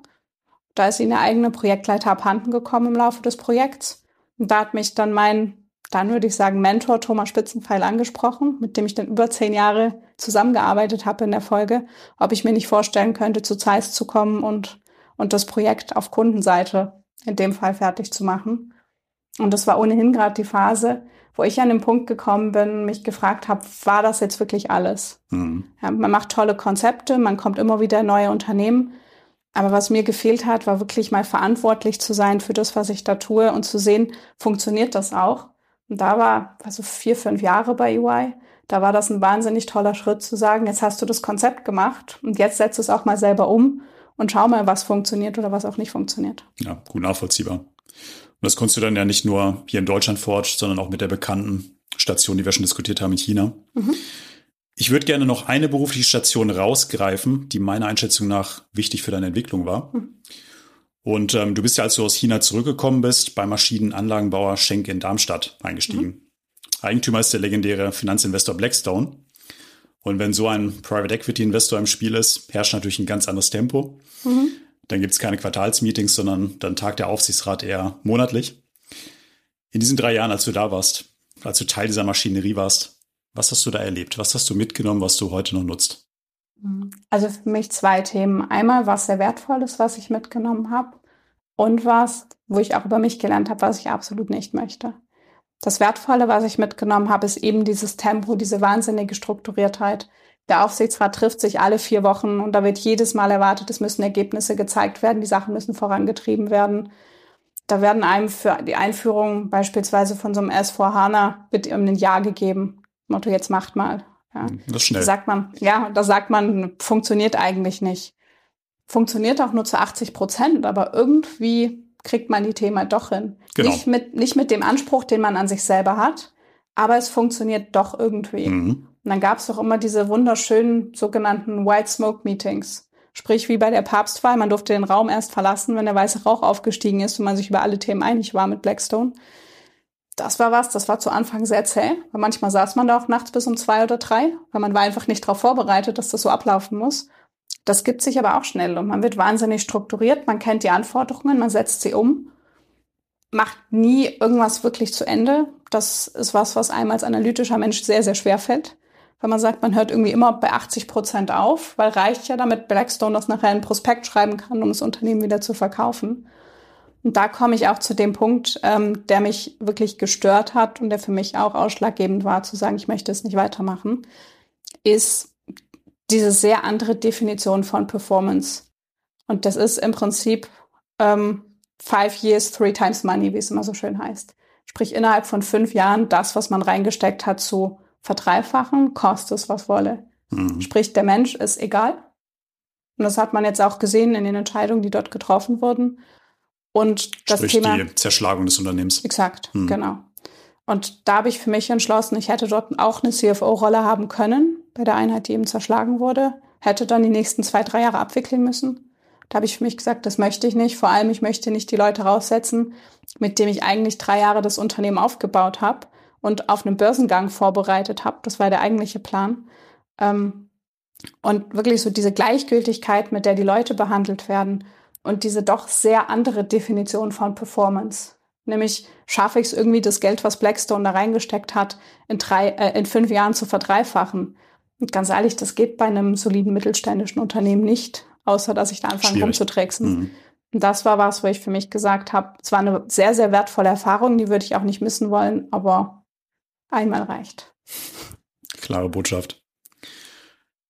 [0.76, 4.04] Da ist ihnen eine eigene Projektleiter abhanden gekommen im Laufe des Projekts.
[4.38, 8.78] Und da hat mich dann mein, dann würde ich sagen, Mentor Thomas Spitzenpfeil angesprochen, mit
[8.78, 11.86] dem ich dann über zehn Jahre zusammengearbeitet habe in der Folge,
[12.19, 14.80] ob ich mir nicht vorstellen könnte, zu Zeiss zu kommen und
[15.18, 18.74] und das Projekt auf Kundenseite in dem Fall fertig zu machen.
[19.40, 21.04] Und das war ohnehin gerade die Phase,
[21.36, 25.22] wo ich an den Punkt gekommen bin, mich gefragt habe, war das jetzt wirklich alles?
[25.30, 25.66] Mhm.
[25.82, 28.94] Ja, man macht tolle Konzepte, man kommt immer wieder in neue Unternehmen.
[29.54, 33.04] Aber was mir gefehlt hat, war wirklich mal verantwortlich zu sein für das, was ich
[33.04, 35.50] da tue und zu sehen, funktioniert das auch?
[35.90, 38.34] Und da war, also vier, fünf Jahre bei EY,
[38.68, 42.20] da war das ein wahnsinnig toller Schritt zu sagen, jetzt hast du das Konzept gemacht
[42.24, 43.82] und jetzt setzt es auch mal selber um
[44.18, 46.44] und schau mal, was funktioniert oder was auch nicht funktioniert.
[46.60, 47.60] Ja, gut nachvollziehbar.
[47.60, 51.02] Und das konntest du dann ja nicht nur hier in Deutschland forschen, sondern auch mit
[51.02, 53.54] der bekannten Station, die wir schon diskutiert haben, in China.
[53.74, 53.96] Mhm.
[54.76, 59.28] Ich würde gerne noch eine berufliche Station rausgreifen, die meiner Einschätzung nach wichtig für deine
[59.28, 59.92] Entwicklung war.
[59.94, 60.22] Mhm.
[61.02, 65.00] Und ähm, du bist ja, als du aus China zurückgekommen bist, bei Maschinenanlagenbauer Schenk in
[65.00, 66.06] Darmstadt eingestiegen.
[66.06, 66.22] Mhm.
[66.82, 69.18] Eigentümer ist der legendäre Finanzinvestor Blackstone.
[70.02, 73.50] Und wenn so ein Private Equity Investor im Spiel ist, herrscht natürlich ein ganz anderes
[73.50, 74.00] Tempo.
[74.24, 74.50] Mhm.
[74.88, 78.64] Dann gibt es keine Quartalsmeetings, sondern dann tagt der Aufsichtsrat eher monatlich.
[79.72, 81.06] In diesen drei Jahren, als du da warst,
[81.44, 83.00] als du Teil dieser Maschinerie warst,
[83.34, 84.18] was hast du da erlebt?
[84.18, 86.08] Was hast du mitgenommen, was du heute noch nutzt?
[87.10, 88.50] Also für mich zwei Themen.
[88.50, 90.98] Einmal, was sehr wertvoll ist, was ich mitgenommen habe
[91.56, 94.94] und was, wo ich auch über mich gelernt habe, was ich absolut nicht möchte.
[95.62, 100.08] Das Wertvolle, was ich mitgenommen habe, ist eben dieses Tempo, diese wahnsinnige Strukturiertheit.
[100.50, 104.02] Der Aufsichtsrat trifft sich alle vier Wochen und da wird jedes Mal erwartet, es müssen
[104.04, 106.91] Ergebnisse gezeigt werden, die Sachen müssen vorangetrieben werden.
[107.65, 111.96] Da werden einem für die Einführung beispielsweise von so einem S4 HANA wird ihm ein
[111.96, 112.84] Jahr gegeben.
[113.08, 114.06] Motto, jetzt macht mal.
[114.34, 114.48] Ja.
[114.48, 115.02] Hm, das schnell.
[115.02, 118.15] Da sagt man, ja, da sagt man, funktioniert eigentlich nicht.
[118.88, 123.38] Funktioniert auch nur zu 80 Prozent, aber irgendwie kriegt man die Themen halt doch hin.
[123.56, 123.70] Genau.
[123.70, 126.34] Nicht, mit, nicht mit dem Anspruch, den man an sich selber hat,
[126.76, 128.48] aber es funktioniert doch irgendwie.
[128.48, 128.88] Mhm.
[129.04, 132.90] Und dann gab es doch immer diese wunderschönen sogenannten White Smoke Meetings.
[133.14, 136.44] Sprich, wie bei der Papstwahl, man durfte den Raum erst verlassen, wenn der weiße Rauch
[136.44, 139.14] aufgestiegen ist und man sich über alle Themen einig war mit Blackstone.
[140.16, 143.08] Das war was, das war zu Anfang sehr zäh, weil manchmal saß man da auch
[143.08, 146.22] nachts bis um zwei oder drei, weil man war einfach nicht darauf vorbereitet, dass das
[146.22, 147.08] so ablaufen muss.
[147.68, 151.38] Das gibt sich aber auch schnell und man wird wahnsinnig strukturiert, man kennt die Anforderungen,
[151.38, 152.32] man setzt sie um,
[153.30, 155.50] macht nie irgendwas wirklich zu Ende.
[155.70, 158.78] Das ist was, was einem als analytischer Mensch sehr, sehr schwer fällt.
[159.20, 162.70] Weil man sagt, man hört irgendwie immer bei 80 Prozent auf, weil reicht ja, damit
[162.70, 166.30] Blackstone das nachher in Prospekt schreiben kann, um das Unternehmen wieder zu verkaufen.
[167.04, 170.90] Und da komme ich auch zu dem Punkt, ähm, der mich wirklich gestört hat und
[170.90, 174.08] der für mich auch ausschlaggebend war, zu sagen, ich möchte es nicht weitermachen,
[174.84, 175.34] ist,
[176.10, 178.63] diese sehr andere Definition von Performance.
[179.28, 180.48] Und das ist im Prinzip
[181.00, 184.36] ähm, five years, three times money, wie es immer so schön heißt.
[184.65, 189.70] Sprich, innerhalb von fünf Jahren das, was man reingesteckt hat, zu verdreifachen, kostet es, was
[189.70, 190.08] wolle.
[190.30, 190.62] Mhm.
[190.62, 192.04] Sprich, der Mensch ist egal.
[192.98, 196.00] Und das hat man jetzt auch gesehen in den Entscheidungen, die dort getroffen wurden.
[196.72, 197.78] Und das Sprich, Thema.
[197.78, 199.04] Die Zerschlagung des Unternehmens.
[199.04, 199.67] Exakt, mhm.
[199.67, 199.98] genau.
[200.65, 204.57] Und da habe ich für mich entschlossen, ich hätte dort auch eine CFO-Rolle haben können,
[204.78, 208.44] bei der Einheit, die eben zerschlagen wurde, hätte dann die nächsten zwei, drei Jahre abwickeln
[208.44, 208.94] müssen.
[209.30, 210.78] Da habe ich für mich gesagt, das möchte ich nicht.
[210.78, 212.74] Vor allem, ich möchte nicht die Leute raussetzen,
[213.20, 215.88] mit denen ich eigentlich drei Jahre das Unternehmen aufgebaut habe
[216.22, 218.20] und auf einen Börsengang vorbereitet habe.
[218.22, 219.50] Das war der eigentliche Plan.
[220.00, 220.50] Ähm,
[221.22, 224.63] und wirklich so diese Gleichgültigkeit, mit der die Leute behandelt werden
[225.04, 228.16] und diese doch sehr andere Definition von Performance.
[228.46, 232.78] Nämlich schaffe ich es irgendwie, das Geld, was Blackstone da reingesteckt hat, in, drei, äh,
[232.78, 234.38] in fünf Jahren zu verdreifachen.
[234.80, 238.90] Und ganz ehrlich, das geht bei einem soliden mittelständischen Unternehmen nicht, außer dass ich da
[238.90, 239.90] anfange rumzutricksen.
[239.90, 240.12] Mhm.
[240.54, 243.32] Und das war was, wo ich für mich gesagt habe, es war eine sehr, sehr
[243.32, 246.06] wertvolle Erfahrung, die würde ich auch nicht missen wollen, aber
[246.70, 247.54] einmal reicht.
[248.62, 249.44] Klare Botschaft.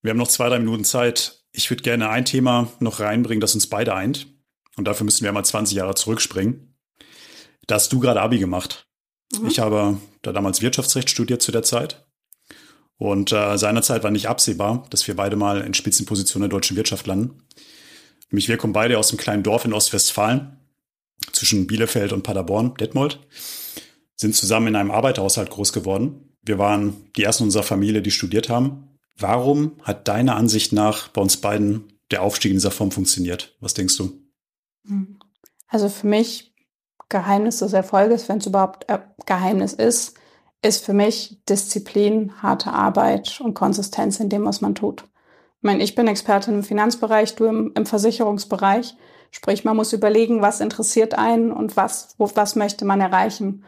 [0.02, 1.44] Wir haben noch zwei, drei Minuten Zeit.
[1.52, 4.28] Ich würde gerne ein Thema noch reinbringen, das uns beide eint.
[4.78, 6.76] Und dafür müssen wir mal 20 Jahre zurückspringen.
[7.66, 8.88] Da hast du gerade Abi gemacht.
[9.38, 9.48] Mhm.
[9.48, 12.07] Ich habe da damals Wirtschaftsrecht studiert zu der Zeit.
[12.98, 17.06] Und äh, seinerzeit war nicht absehbar, dass wir beide mal in Spitzenpositionen der deutschen Wirtschaft
[17.06, 17.44] landen.
[18.32, 20.58] Nämlich wir kommen beide aus einem kleinen Dorf in Ostwestfalen
[21.32, 23.20] zwischen Bielefeld und Paderborn, Detmold,
[24.16, 26.34] sind zusammen in einem Arbeiterhaushalt groß geworden.
[26.42, 28.98] Wir waren die ersten unserer Familie, die studiert haben.
[29.16, 33.56] Warum hat deiner Ansicht nach bei uns beiden der Aufstieg in dieser Form funktioniert?
[33.60, 34.22] Was denkst du?
[34.88, 35.20] Hm.
[35.68, 36.54] Also für mich
[37.10, 40.16] Geheimnis des Erfolges, wenn es überhaupt äh, Geheimnis ist,
[40.62, 45.04] ist für mich Disziplin, harte Arbeit und Konsistenz in dem, was man tut.
[45.58, 48.96] Ich meine, ich bin Expertin im Finanzbereich, du im, im Versicherungsbereich.
[49.32, 53.64] Sprich, man muss überlegen, was interessiert einen und was, wo, was möchte man erreichen.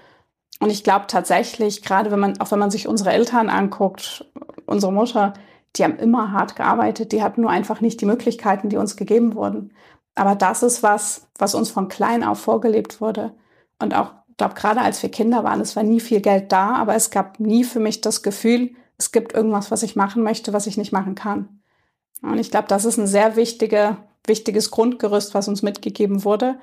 [0.60, 4.26] Und ich glaube tatsächlich, gerade wenn man, auch wenn man sich unsere Eltern anguckt,
[4.66, 5.34] unsere Mutter,
[5.76, 9.36] die haben immer hart gearbeitet, die hatten nur einfach nicht die Möglichkeiten, die uns gegeben
[9.36, 9.74] wurden.
[10.16, 13.34] Aber das ist was, was uns von klein auf vorgelebt wurde.
[13.80, 16.96] Und auch, glaube, gerade als wir Kinder waren, es war nie viel Geld da, aber
[16.96, 20.66] es gab nie für mich das Gefühl, es gibt irgendwas, was ich machen möchte, was
[20.66, 21.62] ich nicht machen kann.
[22.22, 26.60] Und ich glaube, das ist ein sehr wichtiger, wichtiges Grundgerüst, was uns mitgegeben wurde.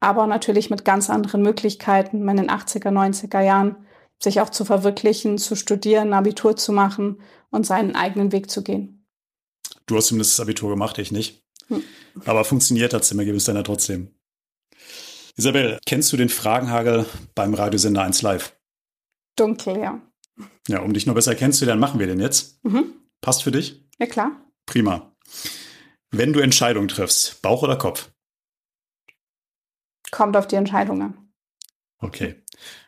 [0.00, 3.76] Aber natürlich mit ganz anderen Möglichkeiten, in den 80er, 90er Jahren,
[4.22, 9.06] sich auch zu verwirklichen, zu studieren, Abitur zu machen und seinen eigenen Weg zu gehen.
[9.86, 11.42] Du hast zumindest das Abitur gemacht, ich nicht.
[11.68, 11.82] Hm.
[12.24, 14.15] Aber funktioniert hat das Ergebnis dann ja trotzdem.
[15.38, 18.56] Isabel, kennst du den Fragenhagel beim Radiosender 1 Live?
[19.36, 20.00] Dunkel, ja.
[20.66, 22.64] Ja, um dich noch besser kennenzulernen, machen wir den jetzt.
[22.64, 22.94] Mhm.
[23.20, 23.86] Passt für dich?
[23.98, 24.32] Ja, klar.
[24.64, 25.14] Prima.
[26.10, 28.10] Wenn du Entscheidungen triffst, Bauch oder Kopf?
[30.10, 31.32] Kommt auf die Entscheidung an.
[31.98, 32.42] Okay.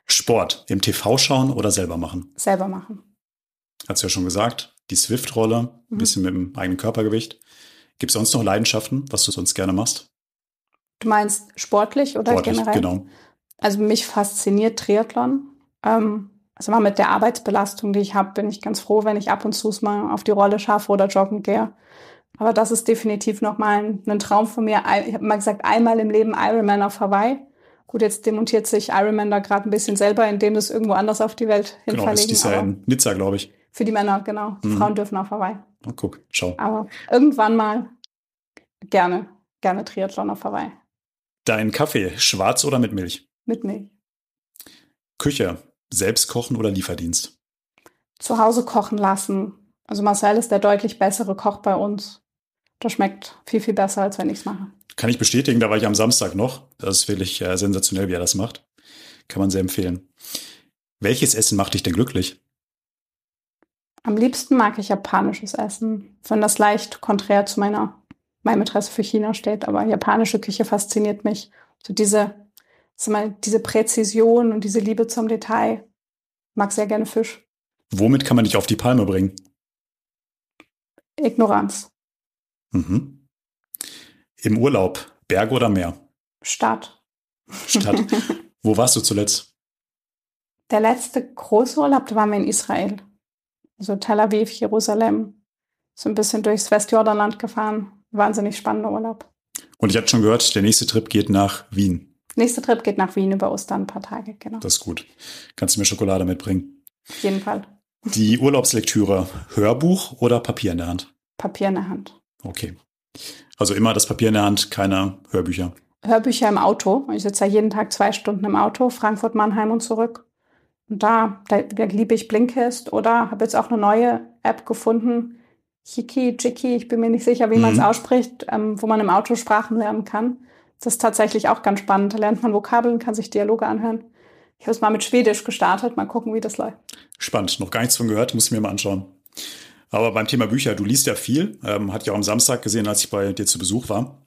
[0.07, 2.33] Sport, im TV schauen oder selber machen?
[2.37, 3.03] Selber machen.
[3.89, 5.99] Hast du ja schon gesagt, die Swift-Rolle, ein mhm.
[5.99, 7.41] bisschen mit dem eigenen Körpergewicht.
[7.99, 10.11] Gibt es sonst noch Leidenschaften, was du sonst gerne machst?
[11.01, 12.75] Du meinst sportlich oder sportlich, generell?
[12.75, 13.07] Genau.
[13.59, 15.49] Also mich fasziniert Triathlon.
[15.85, 19.31] Ähm, also mal mit der Arbeitsbelastung, die ich habe, bin ich ganz froh, wenn ich
[19.31, 21.73] ab und zu es mal auf die Rolle schaffe oder joggen gehe.
[22.39, 24.83] Aber das ist definitiv nochmal ein, ein Traum von mir.
[25.07, 27.39] Ich habe mal gesagt, einmal im Leben Ironman auf Hawaii.
[27.87, 31.35] Gut, jetzt demontiert sich Ironman da gerade ein bisschen selber, indem es irgendwo anders auf
[31.35, 32.29] die Welt hin genau, verlegen.
[32.29, 33.53] Genau, das ist in Nizza, glaube ich.
[33.73, 34.57] Für die Männer, genau.
[34.63, 34.77] Mhm.
[34.77, 35.57] Frauen dürfen auf Hawaii.
[35.87, 36.55] Oh, guck, schau.
[36.59, 37.89] Aber irgendwann mal
[38.91, 39.27] gerne,
[39.61, 40.71] gerne Triathlon auf Hawaii.
[41.49, 43.27] Dein Kaffee, schwarz oder mit Milch?
[43.47, 43.89] Mit Milch.
[45.17, 45.57] Küche,
[45.91, 47.39] selbst kochen oder Lieferdienst?
[48.19, 49.55] Zu Hause kochen lassen.
[49.87, 52.21] Also Marcel ist der deutlich bessere Koch bei uns.
[52.81, 54.67] Das schmeckt viel, viel besser, als wenn ich es mache.
[54.97, 56.69] Kann ich bestätigen, da war ich am Samstag noch.
[56.77, 58.69] Das ist wirklich äh, sensationell, wie er das macht.
[59.29, 60.07] Kann man sehr empfehlen.
[61.01, 62.43] Welches Essen macht dich denn glücklich?
[64.03, 67.98] Am liebsten mag ich japanisches Essen, wenn das leicht konträr zu meiner
[68.49, 69.69] meinem Interesse für China steht.
[69.69, 71.51] Aber japanische Küche fasziniert mich.
[71.87, 72.35] So diese,
[73.07, 75.85] mal, diese Präzision und diese Liebe zum Detail.
[76.55, 77.47] Mag sehr gerne Fisch.
[77.91, 79.35] Womit kann man dich auf die Palme bringen?
[81.17, 81.91] Ignoranz.
[82.73, 83.27] Mhm.
[84.37, 85.99] Im Urlaub, Berg oder Meer?
[86.43, 87.03] Stadt.
[87.67, 88.01] Stadt.
[88.63, 89.55] Wo warst du zuletzt?
[90.71, 92.97] Der letzte große Urlaub, da waren wir in Israel.
[93.79, 95.45] Also Tel Aviv, Jerusalem.
[95.95, 97.98] So ein bisschen durchs Westjordanland gefahren.
[98.11, 99.29] Wahnsinnig spannender Urlaub.
[99.79, 102.15] Und ich hatte schon gehört, der nächste Trip geht nach Wien.
[102.37, 104.59] Nächster Trip geht nach Wien über Ostern ein paar Tage, genau.
[104.61, 105.07] Das ist gut.
[105.57, 106.85] Kannst du mir Schokolade mitbringen?
[107.09, 107.63] Auf jeden Fall.
[108.05, 111.15] Die Urlaubslektüre, Hörbuch oder Papier in der Hand?
[111.37, 112.21] Papier in der Hand.
[112.43, 112.77] Okay.
[113.57, 115.73] Also immer das Papier in der Hand, keine Hörbücher.
[116.05, 117.09] Hörbücher im Auto.
[117.13, 120.27] Ich sitze ja jeden Tag zwei Stunden im Auto, Frankfurt, Mannheim und zurück.
[120.89, 125.41] Und da, da, da liebe ich Blinkist oder habe jetzt auch eine neue App gefunden,
[125.91, 127.63] Hiki, Jiki, ich bin mir nicht sicher, wie mhm.
[127.63, 130.37] man es ausspricht, ähm, wo man im Auto Sprachen lernen kann.
[130.81, 132.13] Das ist tatsächlich auch ganz spannend.
[132.13, 134.05] Da lernt man Vokabeln, kann sich Dialoge anhören.
[134.59, 136.77] Ich habe es mal mit Schwedisch gestartet, mal gucken, wie das läuft.
[137.19, 139.07] Spannend, noch gar nichts von gehört, muss ich mir mal anschauen.
[139.91, 142.87] Aber beim Thema Bücher, du liest ja viel, ähm, hatte ich auch am Samstag gesehen,
[142.87, 144.27] als ich bei dir zu Besuch war.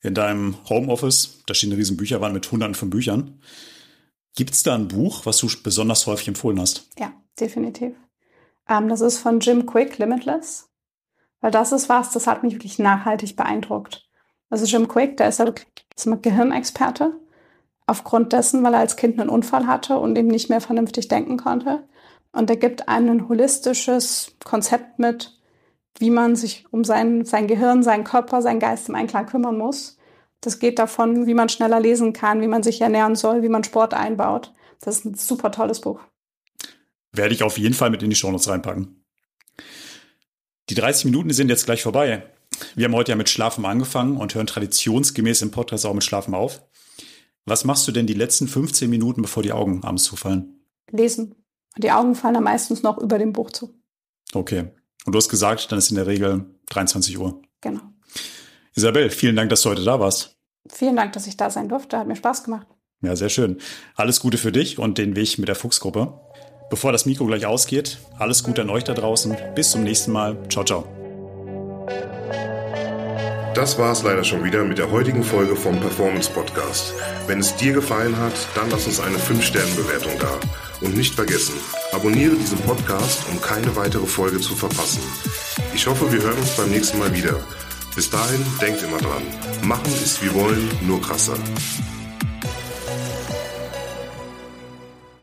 [0.00, 3.40] In deinem Homeoffice, da stehen riesen Bücherwand mit hunderten von Büchern.
[4.34, 6.88] Gibt es da ein Buch, was du besonders häufig empfohlen hast?
[6.98, 7.92] Ja, definitiv.
[8.68, 10.68] Ähm, das ist von Jim Quick, Limitless.
[11.40, 14.08] Weil das ist was, das hat mich wirklich nachhaltig beeindruckt.
[14.50, 17.18] Also Jim Quick, der ist ja ein Gehirnexperte.
[17.86, 21.36] Aufgrund dessen, weil er als Kind einen Unfall hatte und eben nicht mehr vernünftig denken
[21.36, 21.84] konnte.
[22.32, 25.38] Und er gibt einem ein holistisches Konzept mit,
[25.98, 29.96] wie man sich um sein, sein Gehirn, seinen Körper, seinen Geist im Einklang kümmern muss.
[30.40, 33.64] Das geht davon, wie man schneller lesen kann, wie man sich ernähren soll, wie man
[33.64, 34.52] Sport einbaut.
[34.80, 36.00] Das ist ein super tolles Buch.
[37.12, 39.02] Werde ich auf jeden Fall mit in die Shownotes reinpacken.
[40.68, 42.24] Die 30 Minuten sind jetzt gleich vorbei.
[42.74, 46.34] Wir haben heute ja mit Schlafen angefangen und hören traditionsgemäß im Podcast auch mit Schlafen
[46.34, 46.62] auf.
[47.44, 50.60] Was machst du denn die letzten 15 Minuten, bevor die Augen abends zufallen?
[50.90, 51.36] Lesen.
[51.78, 53.74] Die Augen fallen dann meistens noch über dem Buch zu.
[54.32, 54.72] Okay.
[55.04, 57.40] Und du hast gesagt, dann ist in der Regel 23 Uhr.
[57.60, 57.82] Genau.
[58.74, 60.36] Isabel, vielen Dank, dass du heute da warst.
[60.68, 61.96] Vielen Dank, dass ich da sein durfte.
[61.96, 62.66] Hat mir Spaß gemacht.
[63.02, 63.58] Ja, sehr schön.
[63.94, 66.18] Alles Gute für dich und den Weg mit der Fuchsgruppe.
[66.68, 69.36] Bevor das Mikro gleich ausgeht, alles Gute an euch da draußen.
[69.54, 70.36] Bis zum nächsten Mal.
[70.48, 70.84] Ciao, ciao.
[73.54, 76.92] Das war es leider schon wieder mit der heutigen Folge vom Performance Podcast.
[77.26, 80.38] Wenn es dir gefallen hat, dann lass uns eine 5-Sterne-Bewertung da.
[80.82, 81.54] Und nicht vergessen,
[81.92, 85.00] abonniere diesen Podcast, um keine weitere Folge zu verpassen.
[85.74, 87.40] Ich hoffe, wir hören uns beim nächsten Mal wieder.
[87.94, 89.22] Bis dahin, denkt immer dran.
[89.62, 91.38] Machen ist wie wollen, nur krasser.